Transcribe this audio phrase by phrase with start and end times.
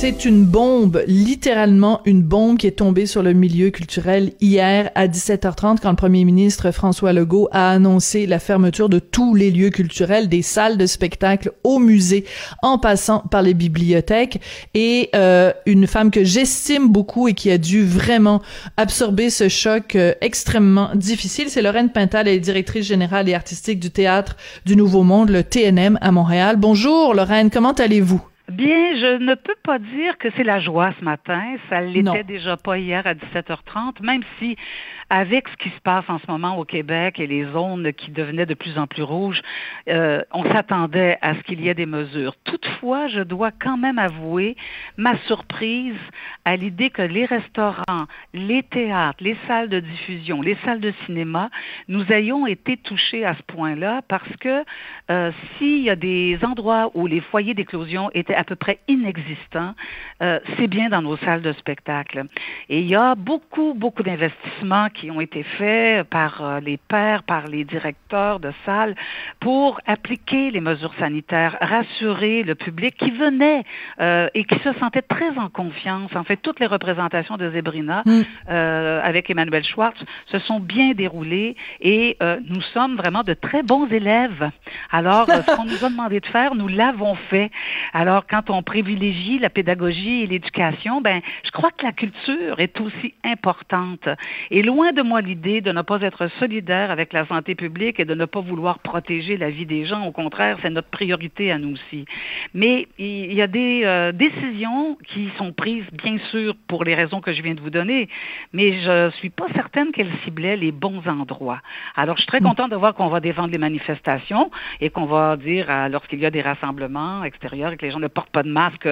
[0.00, 5.08] C'est une bombe, littéralement une bombe qui est tombée sur le milieu culturel hier à
[5.08, 9.70] 17h30 quand le premier ministre François Legault a annoncé la fermeture de tous les lieux
[9.70, 12.24] culturels, des salles de spectacle au musée,
[12.62, 14.40] en passant par les bibliothèques.
[14.72, 18.40] Et euh, une femme que j'estime beaucoup et qui a dû vraiment
[18.76, 23.80] absorber ce choc euh, extrêmement difficile, c'est Lorraine Pintal, elle est directrice générale et artistique
[23.80, 26.54] du Théâtre du Nouveau Monde, le TNM à Montréal.
[26.56, 28.22] Bonjour Lorraine, comment allez-vous?
[28.48, 31.56] Bien, je ne peux pas dire que c'est la joie ce matin.
[31.68, 34.56] Ça l'était déjà pas hier à 17h30, même si
[35.10, 38.46] avec ce qui se passe en ce moment au Québec et les zones qui devenaient
[38.46, 39.40] de plus en plus rouges,
[39.88, 42.34] euh, on s'attendait à ce qu'il y ait des mesures.
[42.44, 44.56] Toutefois, je dois quand même avouer
[44.96, 45.96] ma surprise
[46.44, 51.50] à l'idée que les restaurants, les théâtres, les salles de diffusion, les salles de cinéma,
[51.88, 54.64] nous ayons été touchés à ce point-là parce que
[55.10, 59.74] euh, s'il y a des endroits où les foyers d'éclosion étaient à peu près inexistants,
[60.22, 62.24] euh, c'est bien dans nos salles de spectacle.
[62.68, 67.22] Et il y a beaucoup, beaucoup d'investissements qui ont été faits par euh, les pairs,
[67.22, 68.94] par les directeurs de salles
[69.40, 73.64] pour appliquer les mesures sanitaires, rassurer le public qui venait
[74.00, 76.14] euh, et qui se sentait très en confiance.
[76.14, 78.20] En fait, toutes les représentations de Zebrina mm.
[78.50, 83.62] euh, avec Emmanuel Schwartz se sont bien déroulées et euh, nous sommes vraiment de très
[83.62, 84.50] bons élèves.
[84.90, 87.50] Alors, ce qu'on nous a demandé de faire, nous l'avons fait.
[87.92, 92.80] Alors, quand on privilégie la pédagogie et l'éducation, ben, je crois que la culture est
[92.80, 94.08] aussi importante.
[94.50, 98.04] Et loin de moi l'idée de ne pas être solidaire avec la santé publique et
[98.04, 100.06] de ne pas vouloir protéger la vie des gens.
[100.06, 102.04] Au contraire, c'est notre priorité à nous aussi.
[102.54, 107.20] Mais il y a des euh, décisions qui sont prises, bien sûr, pour les raisons
[107.20, 108.08] que je viens de vous donner,
[108.52, 111.60] mais je suis pas certaine qu'elles ciblaient les bons endroits.
[111.96, 114.50] Alors, je suis très contente de voir qu'on va défendre les manifestations
[114.80, 118.08] et qu'on va dire, lorsqu'il y a des rassemblements extérieurs et que les gens ne
[118.08, 118.88] portent pas de masque,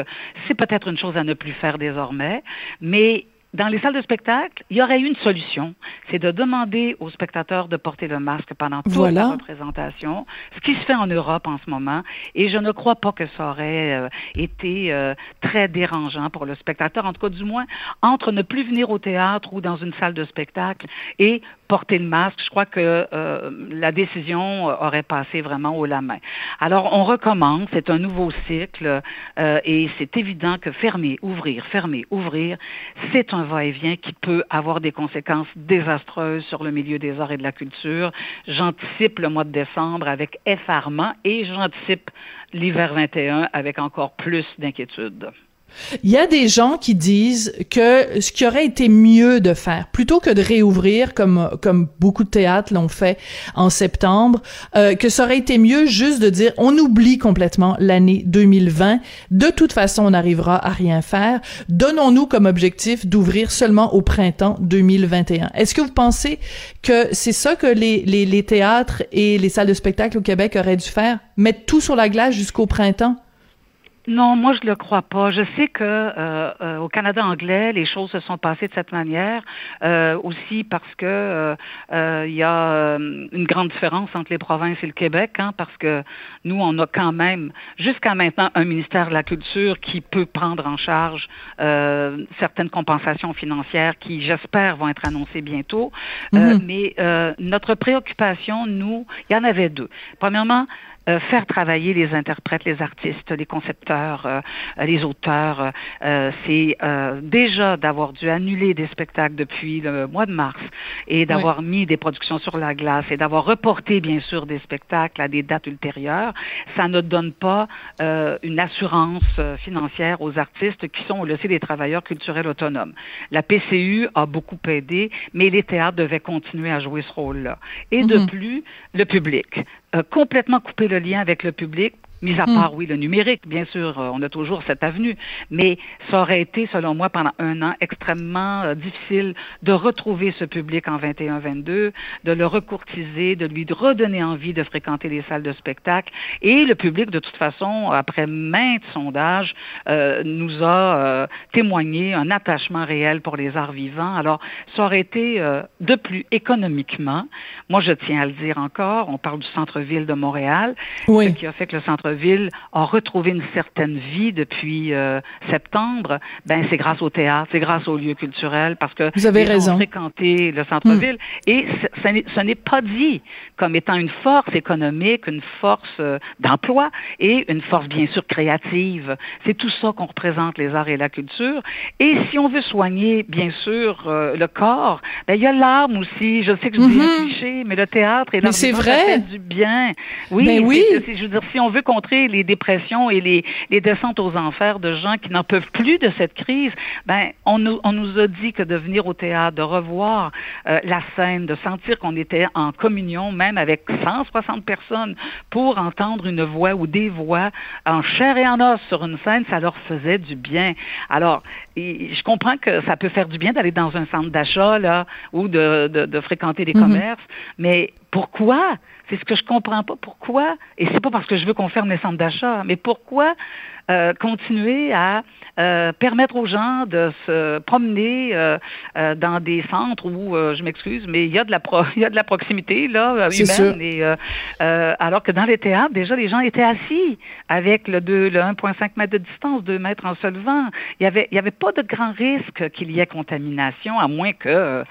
[0.47, 2.43] c'est peut-être une chose à ne plus faire désormais,
[2.81, 5.75] mais dans les salles de spectacle, il y aurait une solution,
[6.11, 10.75] c'est de demander aux spectateurs de porter le masque pendant toute la représentation, ce qui
[10.75, 12.03] se fait en Europe en ce moment,
[12.35, 16.55] et je ne crois pas que ça aurait euh, été euh, très dérangeant pour le
[16.55, 17.65] spectateur, en tout cas du moins
[18.03, 20.87] entre ne plus venir au théâtre ou dans une salle de spectacle
[21.19, 26.01] et porter le masque, je crois que euh, la décision aurait passé vraiment haut la
[26.01, 26.19] main.
[26.61, 29.03] Alors, on recommence, c'est un nouveau cycle,
[29.39, 32.57] euh, et c'est évident que fermer, ouvrir, fermer, ouvrir,
[33.13, 37.37] c'est un va-et-vient qui peut avoir des conséquences désastreuses sur le milieu des arts et
[37.37, 38.13] de la culture.
[38.47, 42.11] J'anticipe le mois de décembre avec effarement et j'anticipe
[42.53, 45.31] l'hiver 21 avec encore plus d'inquiétude.
[46.03, 49.89] Il y a des gens qui disent que ce qui aurait été mieux de faire,
[49.93, 53.19] plutôt que de réouvrir comme comme beaucoup de théâtres l'ont fait
[53.55, 54.43] en septembre,
[54.75, 59.01] euh, que ça aurait été mieux juste de dire on oublie complètement l'année 2020.
[59.31, 61.41] De toute façon, on n'arrivera à rien faire.
[61.69, 65.51] Donnons-nous comme objectif d'ouvrir seulement au printemps 2021.
[65.55, 66.39] Est-ce que vous pensez
[66.83, 70.57] que c'est ça que les, les, les théâtres et les salles de spectacle au Québec
[70.59, 73.17] auraient dû faire, mettre tout sur la glace jusqu'au printemps?
[74.07, 75.31] Non, moi je le crois pas.
[75.31, 78.93] Je sais que euh, euh, au Canada anglais, les choses se sont passées de cette
[78.93, 79.43] manière,
[79.83, 81.57] euh, aussi parce que
[81.91, 86.03] il y a une grande différence entre les provinces et le Québec, hein, parce que
[86.45, 90.67] nous on a quand même jusqu'à maintenant un ministère de la Culture qui peut prendre
[90.67, 91.29] en charge
[92.39, 95.91] certaines compensations financières qui, j'espère, vont être annoncées bientôt.
[96.33, 96.63] Mm-hmm.
[96.65, 99.89] mais notre préoccupation, nous, il y en avait deux.
[100.19, 100.67] Premièrement,
[101.09, 104.41] euh, faire travailler les interprètes, les artistes, les concepteurs, euh,
[104.85, 105.73] les auteurs.
[106.03, 106.77] Euh, c'est
[107.23, 110.61] déjà d'avoir dû annuler des spectacles depuis le mois de mars
[111.07, 115.21] et d'avoir mis des productions sur la glace et d'avoir reporté bien sûr des spectacles
[115.21, 116.35] à des dates ultérieures.
[116.77, 117.69] Ça ne donne pas
[118.01, 122.93] une assurance financière aux artistes qui sont, on le sait, des travailleurs culturels autonomes.
[123.31, 127.59] La PCU a beaucoup aidé, mais les théâtres devaient continuer à jouer ce rôle-là.
[127.91, 128.27] Et de mm-hmm.
[128.27, 128.65] plus,
[128.95, 129.65] le public.
[129.95, 132.55] Euh, complètement couper le lien avec le public Mis à hmm.
[132.55, 135.17] part, oui, le numérique, bien sûr, euh, on a toujours cette avenue,
[135.51, 135.79] mais
[136.11, 140.89] ça aurait été, selon moi, pendant un an, extrêmement euh, difficile de retrouver ce public
[140.89, 141.93] en 21-22,
[142.25, 146.11] de le recourtiser, de lui redonner envie de fréquenter les salles de spectacle.
[146.41, 149.55] Et le public, de toute façon, après maintes sondages,
[149.89, 154.15] euh, nous a témoigné un attachement réel pour les arts vivants.
[154.15, 154.41] Alors,
[154.75, 155.39] ça aurait été
[155.81, 157.27] de plus économiquement.
[157.69, 160.75] Moi, je tiens à le dire encore, on parle du centre-ville de Montréal,
[161.07, 165.21] ce qui a fait que le centre centre-ville a retrouvé une certaine vie depuis euh,
[165.51, 169.45] septembre, ben c'est grâce au théâtre, c'est grâce aux lieux culturels, parce que vous avez
[169.45, 169.73] les raison.
[169.73, 171.19] ont fréquenté le centre-ville.
[171.47, 171.51] Hmm.
[171.51, 171.67] Et
[172.03, 173.23] ce n'est pas dit
[173.57, 179.17] comme étant une force économique, une force euh, d'emploi et une force bien sûr créative.
[179.45, 181.63] C'est tout ça qu'on représente les arts et la culture.
[182.01, 185.99] Et si on veut soigner bien sûr euh, le corps, ben il y a l'âme
[185.99, 186.43] aussi.
[186.43, 187.27] Je sais que je dis un mhm.
[187.27, 188.53] cliché, mais le théâtre et l'art
[189.31, 189.93] du bien.
[190.31, 190.85] Oui, ben oui.
[191.07, 195.17] je veux dire, si on veut les dépressions et les descentes aux enfers de gens
[195.17, 196.73] qui n'en peuvent plus de cette crise,
[197.07, 200.33] ben on nous, on nous a dit que de venir au théâtre, de revoir
[200.67, 205.17] euh, la scène, de sentir qu'on était en communion, même avec 160 personnes,
[205.51, 207.51] pour entendre une voix ou des voix
[207.85, 210.75] en chair et en os sur une scène, ça leur faisait du bien.
[211.09, 211.43] Alors,
[211.77, 215.49] je comprends que ça peut faire du bien d'aller dans un centre d'achat là ou
[215.49, 216.83] de, de, de fréquenter des mhm.
[216.83, 217.23] commerces,
[217.59, 218.77] mais pourquoi?
[219.09, 219.95] C'est ce que je comprends pas.
[220.01, 220.57] Pourquoi?
[220.79, 223.35] Et c'est pas parce que je veux qu'on ferme les centres d'achat, mais pourquoi
[223.89, 225.23] euh, continuer à
[225.61, 228.59] euh, permettre aux gens de se promener euh,
[229.15, 232.05] dans des centres où, je m'excuse, mais il y a de la pro il y
[232.05, 233.81] a de la proximité là humaine.
[233.81, 234.03] Et,
[234.59, 237.19] alors que dans les théâtres, déjà les gens étaient assis
[237.49, 240.67] avec le, 2, le 1,5 mètre de distance, 2 mètres en se levant.
[240.99, 244.09] Il y avait il y avait pas de grand risque qu'il y ait contamination, à
[244.09, 244.83] moins que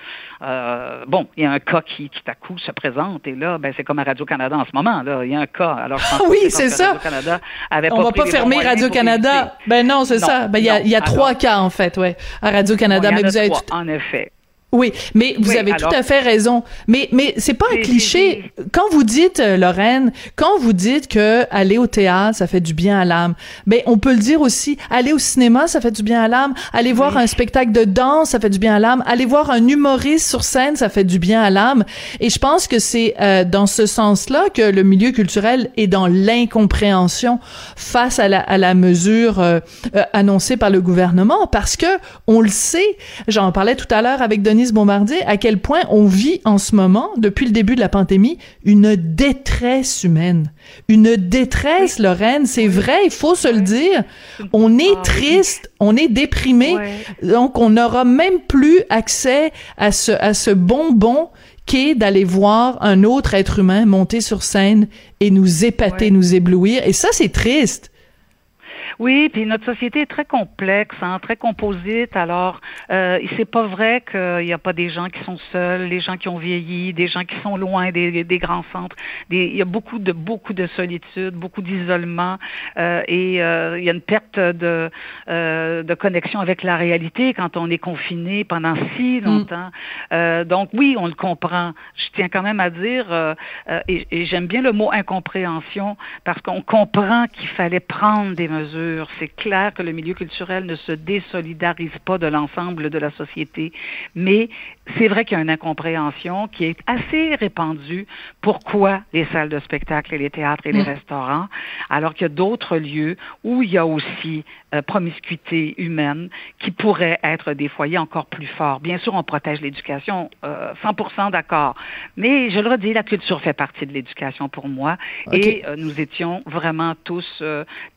[1.08, 3.74] bon, il y a un cas qui tout à coup se présente et là, ben
[3.76, 5.74] c'est comme à Radio Canada en ce moment là, il y a un cas.
[5.74, 6.94] Alors je pense oui, c'est ça.
[6.94, 7.40] Radio-Canada
[7.70, 9.58] avait On pas va pas fermer Radio-Canada.
[9.68, 10.48] Ben non, c'est ça.
[10.48, 13.12] Ben, il y a, y a trois cas, en fait, ouais, à Radio-Canada.
[13.12, 13.60] mais vous avez tout...
[13.72, 14.32] En effet.
[14.76, 16.64] Oui, mais vous avez tout à fait raison.
[16.88, 18.52] Mais mais c'est pas un cliché.
[18.72, 22.74] Quand vous dites euh, Lorraine, quand vous dites que aller au théâtre ça fait du
[22.74, 23.36] bien à l'âme,
[23.66, 24.78] ben on peut le dire aussi.
[24.90, 26.54] Aller au cinéma ça fait du bien à l'âme.
[26.74, 29.04] Aller voir un spectacle de danse ça fait du bien à l'âme.
[29.06, 31.86] Aller voir un humoriste sur scène ça fait du bien à l'âme.
[32.20, 36.08] Et je pense que c'est euh, dans ce sens-là que le milieu culturel est dans
[36.08, 37.40] l'incompréhension
[37.76, 39.60] face à la à la mesure euh,
[40.14, 41.86] annoncée par le gouvernement parce que
[42.28, 42.98] on le sait.
[43.28, 46.76] J'en parlais tout à l'heure avec Denis Bombardier, à quel point on vit en ce
[46.76, 50.52] moment, depuis le début de la pandémie, une détresse humaine.
[50.88, 54.04] Une détresse, Lorraine, c'est vrai, il faut se le dire.
[54.54, 56.76] On est ah triste, on est déprimé,
[57.24, 61.30] donc on n'aura même plus accès à ce, à ce bonbon
[61.66, 64.88] qu'est d'aller voir un autre être humain monter sur scène
[65.20, 66.86] et nous épater, nous éblouir.
[66.86, 67.92] Et ça, c'est triste.
[69.00, 72.16] Oui, puis notre société est très complexe, hein, très composite.
[72.16, 72.62] Alors,
[72.92, 76.16] euh, c'est pas vrai qu'il n'y a pas des gens qui sont seuls, les gens
[76.16, 78.96] qui ont vieilli, des gens qui sont loin des, des grands centres.
[79.30, 82.38] Des, il y a beaucoup de beaucoup de solitude, beaucoup d'isolement,
[82.78, 84.90] euh, et euh, il y a une perte de
[85.28, 89.26] euh, de connexion avec la réalité quand on est confiné pendant si mm.
[89.26, 89.70] longtemps.
[90.14, 91.74] Euh, donc oui, on le comprend.
[91.96, 93.36] Je tiens quand même à dire, euh,
[93.88, 98.85] et, et j'aime bien le mot incompréhension parce qu'on comprend qu'il fallait prendre des mesures
[99.20, 103.72] c'est clair que le milieu culturel ne se désolidarise pas de l'ensemble de la société,
[104.16, 104.50] mais
[104.98, 108.06] c'est vrai qu'il y a une incompréhension qui est assez répandue.
[108.42, 110.86] Pourquoi les salles de spectacle et les théâtres et les mm.
[110.86, 111.48] restaurants,
[111.90, 114.44] alors qu'il y a d'autres lieux où il y a aussi
[114.74, 116.30] euh, promiscuité humaine
[116.60, 118.80] qui pourraient être des foyers encore plus forts.
[118.80, 121.76] Bien sûr, on protège l'éducation, 100% euh, d'accord.
[122.16, 124.98] Mais je le redis, la culture fait partie de l'éducation pour moi.
[125.32, 127.44] Et euh, nous étions vraiment tous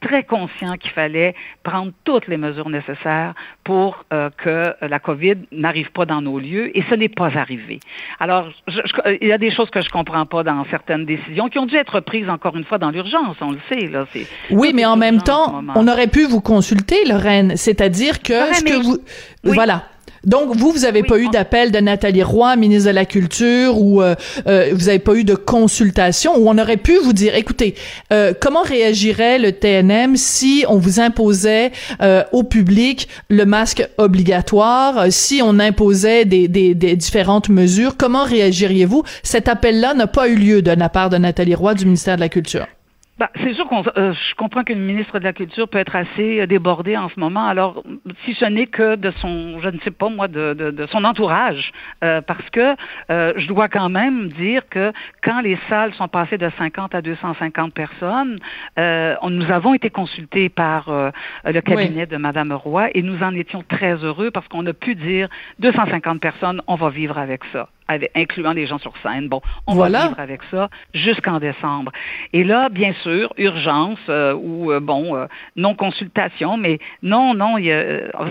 [0.00, 3.34] très conscients qu'il fallait prendre toutes les mesures nécessaires
[3.64, 6.76] pour que la COVID n'arrive pas dans nos lieux.
[6.78, 7.80] Et ce n'est pas arrivé.
[8.20, 8.50] Alors,
[9.20, 11.74] il y a des choses que je comprends pas dans certaines décisions qui ont dû
[11.74, 13.34] être prises encore une fois dans l'urgence.
[13.40, 13.88] On le sait.
[13.88, 14.06] Là,
[14.52, 17.56] oui, mais en même temps, on aurait pu vous consulter, Lorraine.
[17.56, 18.98] C'est-à-dire que ce que vous,
[19.42, 19.86] voilà.
[20.24, 24.02] Donc, vous, vous n'avez pas eu d'appel de Nathalie Roy, ministre de la Culture, ou
[24.02, 24.14] euh,
[24.46, 27.74] euh, vous n'avez pas eu de consultation, où on aurait pu vous dire, écoutez,
[28.12, 31.72] euh, comment réagirait le TNM si on vous imposait
[32.32, 39.02] au public le masque obligatoire, si on imposait des, des, des différentes mesures, comment réagiriez-vous?
[39.22, 42.20] Cet appel-là n'a pas eu lieu de la part de Nathalie Roy du ministère de
[42.20, 42.66] la Culture.
[43.18, 45.96] Bah, c'est sûr qu'on euh, je comprends que le ministre de la Culture peut être
[45.96, 47.48] assez euh, débordé en ce moment.
[47.48, 47.82] Alors,
[48.24, 51.02] si ce n'est que de son, je ne sais pas moi, de, de, de son
[51.02, 51.72] entourage,
[52.04, 52.76] euh, parce que
[53.08, 57.74] je dois quand même dire que quand les salles sont passées de 50 à 250
[57.74, 58.38] personnes,
[58.76, 60.90] on, nous avons été consultés par
[61.44, 64.94] le cabinet de Madame Roy et nous en étions très heureux parce qu'on a pu
[64.94, 67.68] dire 250 personnes, on va vivre avec ça.
[67.88, 69.28] Avec, incluant les gens sur scène.
[69.28, 71.92] Bon, on va vivre avec ça jusqu'en décembre.
[72.32, 75.26] Et là, bien sûr, urgence euh, ou euh, bon, euh,
[75.56, 77.68] non consultation, mais non, non, il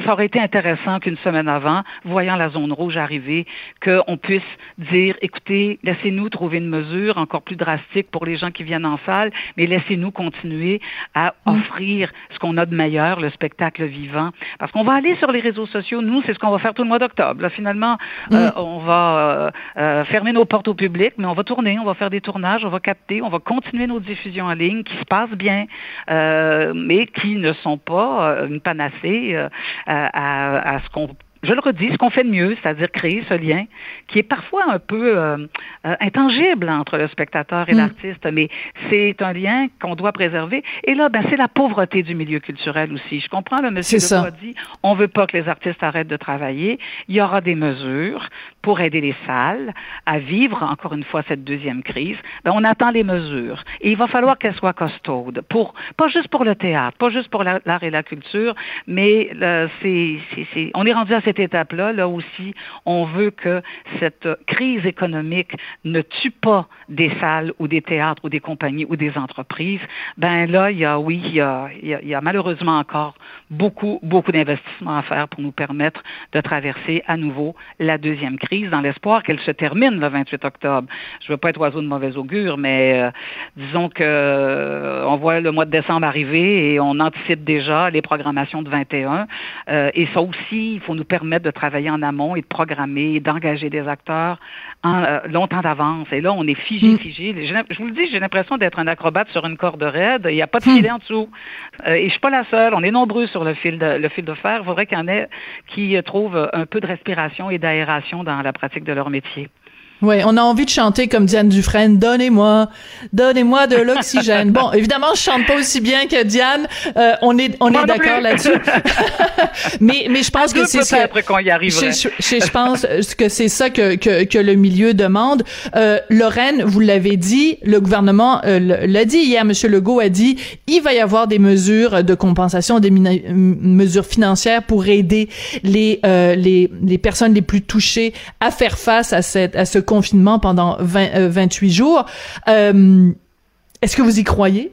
[0.06, 3.46] ça aurait été intéressant qu'une semaine avant, voyant la zone rouge arriver,
[3.84, 4.42] qu'on puisse
[4.78, 9.00] dire, écoutez, laissez-nous trouver une mesure encore plus drastique pour les gens qui viennent en
[9.06, 10.82] salle, mais laissez-nous continuer
[11.14, 11.52] à mm.
[11.52, 14.32] offrir ce qu'on a de meilleur, le spectacle vivant.
[14.60, 16.84] Parce qu'on va aller sur les réseaux sociaux, nous, c'est ce qu'on va faire tout
[16.84, 17.48] le mois d'octobre.
[17.50, 17.98] Finalement,
[18.30, 18.52] mm.
[18.56, 22.22] on va fermer nos portes au public, mais on va tourner, on va faire des
[22.22, 25.66] tournages, on va capter, on va continuer nos diffusions en ligne qui se passent bien,
[26.10, 29.50] euh, mais qui ne sont pas euh, une panacée euh,
[29.86, 31.10] à, à, ce qu'on
[31.44, 33.66] je le redis, ce qu'on fait de mieux, c'est-à-dire créer ce lien
[34.08, 35.38] qui est parfois un peu euh,
[35.86, 37.78] euh, intangible entre le spectateur et mm.
[37.78, 38.50] l'artiste, mais
[38.90, 40.64] c'est un lien qu'on doit préserver.
[40.84, 43.20] Et là, ben, c'est la pauvreté du milieu culturel aussi.
[43.20, 46.80] Je comprends, le monsieur a dit, on veut pas que les artistes arrêtent de travailler.
[47.08, 48.30] Il y aura des mesures
[48.62, 49.74] pour aider les salles
[50.06, 52.18] à vivre, encore une fois, cette deuxième crise.
[52.44, 53.64] Ben, on attend les mesures.
[53.82, 57.30] Et il va falloir qu'elles soient costaudes, pour, pas juste pour le théâtre, pas juste
[57.30, 58.56] pour l'art et la culture,
[58.88, 62.54] mais euh, c'est, on est rendu à cette étape-là, là aussi,
[62.86, 63.62] on veut que
[64.00, 65.52] cette crise économique
[65.84, 69.82] ne tue pas des salles ou des théâtres ou des compagnies ou des entreprises.
[70.18, 73.16] Ben là, il y a, oui, il y a, il y a malheureusement encore
[73.52, 78.70] beaucoup, beaucoup d'investissements à faire pour nous permettre de traverser à nouveau la deuxième crise
[78.70, 80.88] dans l'espoir qu'elle se termine le 28 octobre.
[81.20, 83.12] Je ne veux pas être oiseau de mauvais augure, mais euh,
[83.58, 88.02] disons que euh, on voit le mois de décembre arriver et on anticipe déjà les
[88.02, 89.28] programmations de 21.
[89.70, 93.20] Euh, et ça aussi, il faut nous permettre de travailler en amont et de programmer,
[93.20, 94.40] d'engager des acteurs
[94.84, 96.08] en, longtemps d'avance.
[96.12, 96.98] Et là, on est figé, mm.
[97.00, 97.48] figé.
[97.48, 100.28] Je vous le dis, j'ai l'impression d'être un acrobate sur une corde raide.
[100.30, 100.76] Il n'y a pas de mm.
[100.76, 101.30] filet en dessous.
[101.86, 102.74] et je suis pas la seule.
[102.74, 104.60] On est nombreux sur le fil de, le fil de fer.
[104.62, 105.28] Il faudrait qu'il y en ait
[105.68, 109.50] qui trouvent un peu de respiration et d'aération dans la pratique de leur métier.
[110.02, 112.70] Oui, on a envie de chanter comme Diane Dufresne, donnez-moi,
[113.14, 114.52] donnez-moi de l'oxygène.
[114.52, 116.68] bon, évidemment, je chante pas aussi bien que Diane.
[116.98, 118.52] Euh, on est, on est d'accord là-dessus.
[119.80, 121.04] mais, mais je pense que c'est ça.
[121.04, 121.92] Après qu'on y arriverait.
[121.92, 122.86] Je, je, je, pense
[123.18, 125.44] que c'est ça que, que, que, le milieu demande.
[125.76, 129.46] Euh, Lorraine, vous l'avez dit, le gouvernement euh, l'a dit hier.
[129.46, 130.38] Monsieur Legault a dit,
[130.68, 135.30] il va y avoir des mesures de compensation, des mesures financières pour aider
[135.64, 139.80] les, euh, les, les personnes les plus touchées à faire face à cette, à ce
[139.88, 142.06] confinement pendant 20, 28 euh, jours.
[142.48, 143.10] Euh,
[143.82, 144.72] est-ce que vous y croyez?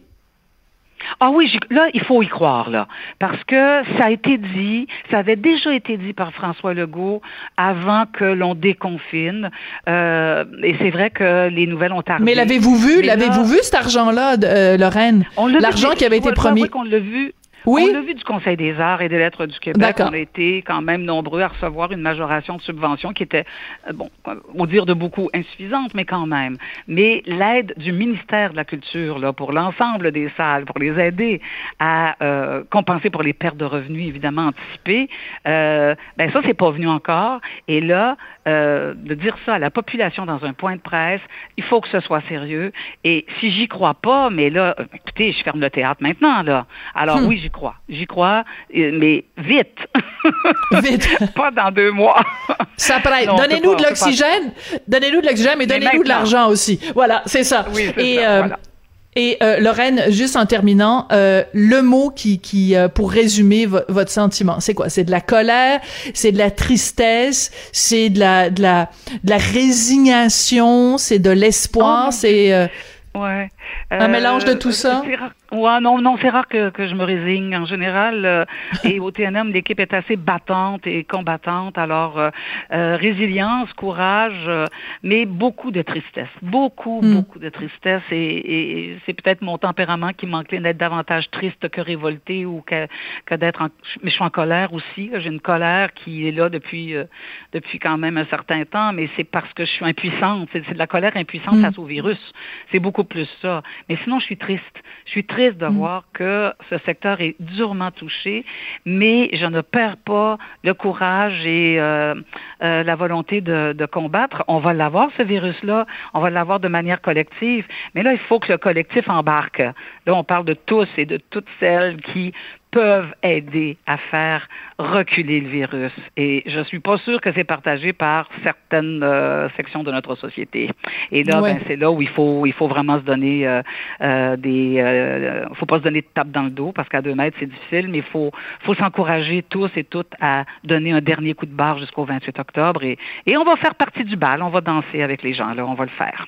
[1.20, 2.88] Ah oui, là, il faut y croire, là.
[3.18, 7.20] Parce que ça a été dit, ça avait déjà été dit par François Legault
[7.58, 9.50] avant que l'on déconfine.
[9.86, 12.24] Euh, et c'est vrai que les nouvelles ont tardé.
[12.24, 13.02] Mais l'avez-vous vu?
[13.02, 14.36] L'avez-vous vu, cet argent-là,
[14.78, 15.24] Lorraine?
[15.60, 16.68] L'argent qui avait été promis.
[16.70, 17.34] qu'on l'a vu
[17.66, 17.86] oui.
[17.88, 19.96] On l'a vu du Conseil des arts et des lettres du Québec.
[20.00, 23.44] On a été quand même nombreux à recevoir une majoration de subvention qui était,
[23.88, 24.10] euh, bon,
[24.54, 26.56] au dire de beaucoup, insuffisante, mais quand même.
[26.88, 31.40] Mais l'aide du ministère de la Culture, là, pour l'ensemble des salles, pour les aider
[31.78, 35.08] à euh, compenser pour les pertes de revenus, évidemment, anticipées,
[35.46, 37.40] euh, ben ça, c'est pas venu encore.
[37.68, 38.16] Et là,
[38.46, 41.22] euh, de dire ça à la population dans un point de presse,
[41.56, 42.72] il faut que ce soit sérieux.
[43.02, 46.66] Et si j'y crois pas, mais là, euh, écoutez, je ferme le théâtre maintenant, là.
[46.94, 47.26] Alors hmm.
[47.26, 47.76] oui, crois.
[47.88, 48.44] J'y crois,
[48.76, 49.78] euh, mais vite.
[50.82, 51.08] Vite.
[51.34, 52.22] pas dans deux mois.
[52.76, 53.28] ça prête.
[53.28, 54.52] Donnez-nous de l'oxygène.
[54.88, 56.80] Donnez-nous de l'oxygène, mais donnez-nous de l'argent aussi.
[56.94, 57.66] Voilà, c'est ça.
[57.72, 58.58] Oui, Et, ça, voilà.
[59.16, 64.10] Et euh, Lorraine, juste en terminant, euh, le mot qui, qui euh, pour résumer votre
[64.10, 64.88] sentiment, c'est quoi?
[64.88, 65.80] C'est de la colère,
[66.14, 68.90] c'est de la tristesse, c'est de la de la
[69.22, 72.66] de la résignation, c'est de l'espoir, oh, c'est euh,
[73.14, 73.48] ouais.
[73.90, 75.02] un mélange de tout ça?
[75.54, 77.56] Ouais, non, non, c'est rare que, que je me résigne.
[77.56, 78.44] En général, euh,
[78.82, 81.78] et au TNM, l'équipe est assez battante et combattante.
[81.78, 82.30] Alors, euh,
[82.72, 84.66] euh résilience, courage, euh,
[85.04, 86.28] mais beaucoup de tristesse.
[86.42, 87.14] Beaucoup, hmm.
[87.14, 88.02] beaucoup de tristesse.
[88.10, 92.88] Et, et c'est peut-être mon tempérament qui m'encline d'être davantage triste que révolté ou que,
[93.26, 93.68] que d'être en...
[94.02, 95.12] Mais je suis en colère aussi.
[95.14, 96.94] J'ai une colère qui est là depuis,
[97.52, 100.48] depuis quand même un certain temps, mais c'est parce que je suis impuissante.
[100.52, 101.62] C'est de la colère impuissante hmm.
[101.62, 102.18] face au virus.
[102.72, 103.62] C'est beaucoup plus ça.
[103.88, 104.82] Mais sinon, je suis triste.
[105.06, 105.76] Je suis triste de mm.
[105.76, 108.44] voir que ce secteur est durement touché,
[108.84, 112.14] mais je ne perds pas le courage et euh,
[112.62, 114.44] euh, la volonté de, combattre.
[114.48, 115.86] On va l'avoir, ce virus-là.
[116.14, 117.66] On va l'avoir de manière collective.
[117.94, 119.58] Mais là, il faut que le collectif embarque.
[119.58, 122.32] Là, on parle de tous et de toutes celles qui
[122.74, 125.92] peuvent aider à faire reculer le virus.
[126.16, 130.70] Et je suis pas sûre que c'est partagé par certaines euh, sections de notre société.
[131.12, 133.62] Et là, ben, c'est là où il faut, il faut vraiment se donner euh,
[134.00, 137.14] euh, des, euh, faut pas se donner de tape dans le dos parce qu'à deux
[137.14, 138.32] mètres c'est difficile, mais il faut,
[138.64, 142.82] faut s'encourager tous et toutes à donner un dernier coup de barre jusqu'au 28 octobre
[142.82, 145.64] et, et on va faire partie du bal, on va danser avec les gens là,
[145.64, 146.26] on va le faire.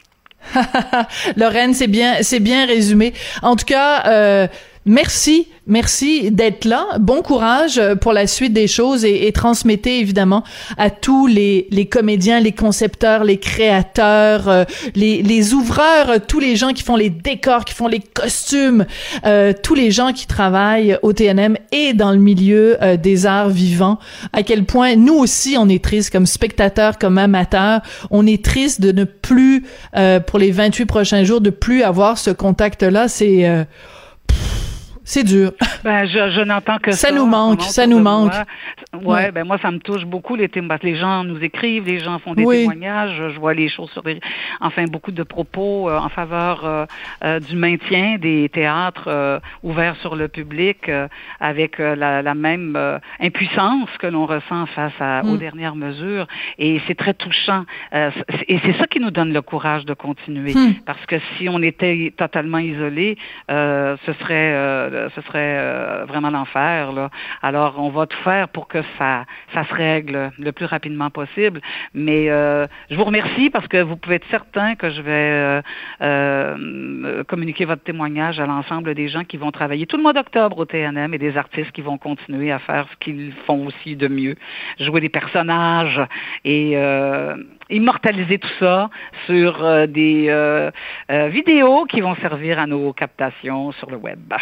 [1.37, 3.13] Lorraine, c'est bien, c'est bien résumé.
[3.43, 4.47] En tout cas, euh,
[4.87, 6.87] merci Merci d'être là.
[7.01, 10.45] Bon courage euh, pour la suite des choses et, et transmettez évidemment
[10.79, 14.65] à tous les, les, comédiens, les concepteurs, les créateurs, euh,
[14.95, 18.87] les, les, ouvreurs, euh, tous les gens qui font les décors, qui font les costumes,
[19.25, 23.99] euh, tous les gens qui travaillent au TNM et dans le milieu des arts vivants,
[24.33, 28.81] à quel point nous aussi on est triste comme spectateurs, comme amateurs, on est triste
[28.81, 29.65] de ne plus,
[30.27, 33.09] pour les 28 prochains jours, de plus avoir ce contact-là.
[33.09, 33.67] C'est
[35.07, 35.53] c'est dur.
[35.85, 37.09] Ben, je, je n'entends que ça.
[37.09, 38.33] Ça nous manque, ça nous manque.
[39.05, 40.51] Ouais, ben moi, ça me touche beaucoup les.
[40.83, 43.15] Les gens nous écrivent, les gens font des témoignages.
[43.17, 44.19] Je vois les choses sur des,
[44.61, 46.87] enfin, beaucoup de propos euh, en faveur euh,
[47.25, 50.91] euh, du maintien des théâtres ouverts sur le public,
[51.41, 52.77] avec la, la, même
[53.21, 55.39] impuissance que l'on ressent face à, aux mm.
[55.39, 56.27] dernières mesures.
[56.59, 57.65] Et c'est très touchant.
[57.93, 60.75] et c'est ça qui nous donne le courage de continuer, mm.
[60.85, 63.17] parce que si on était totalement isolé,
[63.49, 66.93] ce serait euh, ce serait euh, vraiment l'enfer.
[66.93, 67.11] Là.
[67.43, 71.61] Alors, on va tout faire pour que ça, ça se règle le plus rapidement possible.
[71.95, 75.63] Mais euh, je vous remercie parce que vous pouvez être certain que je vais
[77.29, 80.65] communiquer votre témoignage à l'ensemble des gens qui vont travailler tout le mois d'octobre au
[80.65, 84.37] TNM et des artistes qui vont continuer à faire ce qu'ils font aussi de mieux,
[84.81, 86.01] jouer des personnages
[86.45, 86.77] et
[87.71, 88.91] immortaliser tout ça
[89.27, 90.71] sur des
[91.09, 94.33] vidéos qui vont servir à nos captations sur le web.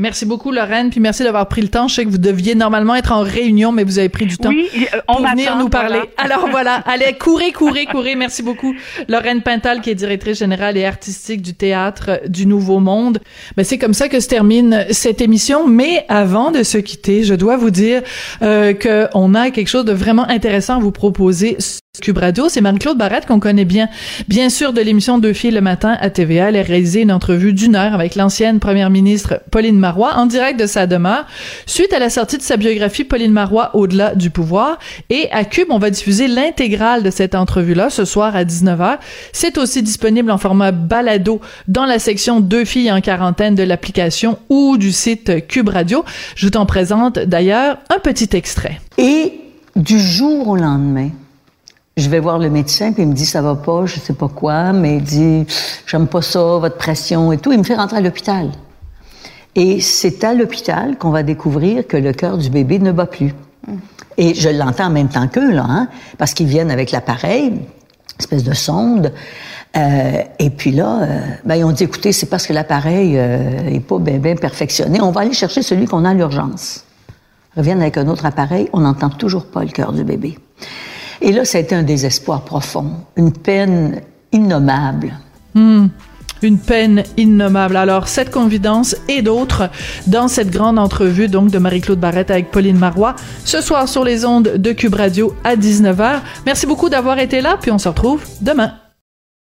[0.00, 1.86] Merci beaucoup, Lorraine, puis merci d'avoir pris le temps.
[1.86, 4.48] Je sais que vous deviez normalement être en réunion, mais vous avez pris du temps
[4.48, 6.00] oui, euh, on pour venir nous parler.
[6.16, 8.16] Alors voilà, allez, courez, courez, courez.
[8.16, 8.74] Merci beaucoup,
[9.08, 13.18] Lorraine Pintal, qui est directrice générale et artistique du théâtre du Nouveau Monde.
[13.58, 15.66] Ben, c'est comme ça que se termine cette émission.
[15.66, 18.00] Mais avant de se quitter, je dois vous dire
[18.40, 21.58] euh, qu'on a quelque chose de vraiment intéressant à vous proposer
[22.00, 23.88] Cube Radio, c'est Marie-Claude Barrette qu'on connaît bien.
[24.26, 27.52] Bien sûr, de l'émission Deux filles le matin à TVA, elle a réalisé une entrevue
[27.52, 31.26] d'une heure avec l'ancienne première ministre Pauline Marois en direct de sa demeure,
[31.66, 34.78] suite à la sortie de sa biographie Pauline Marois au-delà du pouvoir.
[35.10, 38.98] Et à Cube, on va diffuser l'intégrale de cette entrevue-là ce soir à 19h.
[39.32, 44.38] C'est aussi disponible en format balado dans la section Deux filles en quarantaine de l'application
[44.48, 46.04] ou du site Cube Radio.
[46.34, 48.80] Je t'en présente d'ailleurs un petit extrait.
[48.96, 49.32] Et
[49.76, 51.10] du jour au lendemain,
[52.00, 54.28] je vais voir le médecin, puis il me dit ça va pas, je sais pas
[54.28, 55.46] quoi, mais il dit
[55.86, 57.52] j'aime pas ça, votre pression et tout.
[57.52, 58.50] Il me fait rentrer à l'hôpital.
[59.54, 63.34] Et c'est à l'hôpital qu'on va découvrir que le cœur du bébé ne bat plus.
[64.16, 67.54] Et je l'entends en même temps qu'eux, là, hein, parce qu'ils viennent avec l'appareil,
[68.18, 69.12] espèce de sonde.
[69.76, 73.68] Euh, et puis là, euh, ben, ils ont dit, écoutez, c'est parce que l'appareil euh,
[73.68, 75.00] est pas bien, bien perfectionné.
[75.00, 76.84] On va aller chercher celui qu'on a à l'urgence.
[77.56, 80.38] Reviennent avec un autre appareil, on n'entend toujours pas le cœur du bébé.
[81.20, 84.00] Et là, ça a été un désespoir profond, une peine
[84.32, 85.12] innommable.
[85.54, 85.88] Hmm.
[86.42, 87.76] Une peine innommable.
[87.76, 89.68] Alors, cette confidence et d'autres
[90.06, 94.24] dans cette grande entrevue donc de Marie-Claude Barrette avec Pauline Marois ce soir sur les
[94.24, 96.20] ondes de Cube Radio à 19h.
[96.46, 98.72] Merci beaucoup d'avoir été là, puis on se retrouve demain.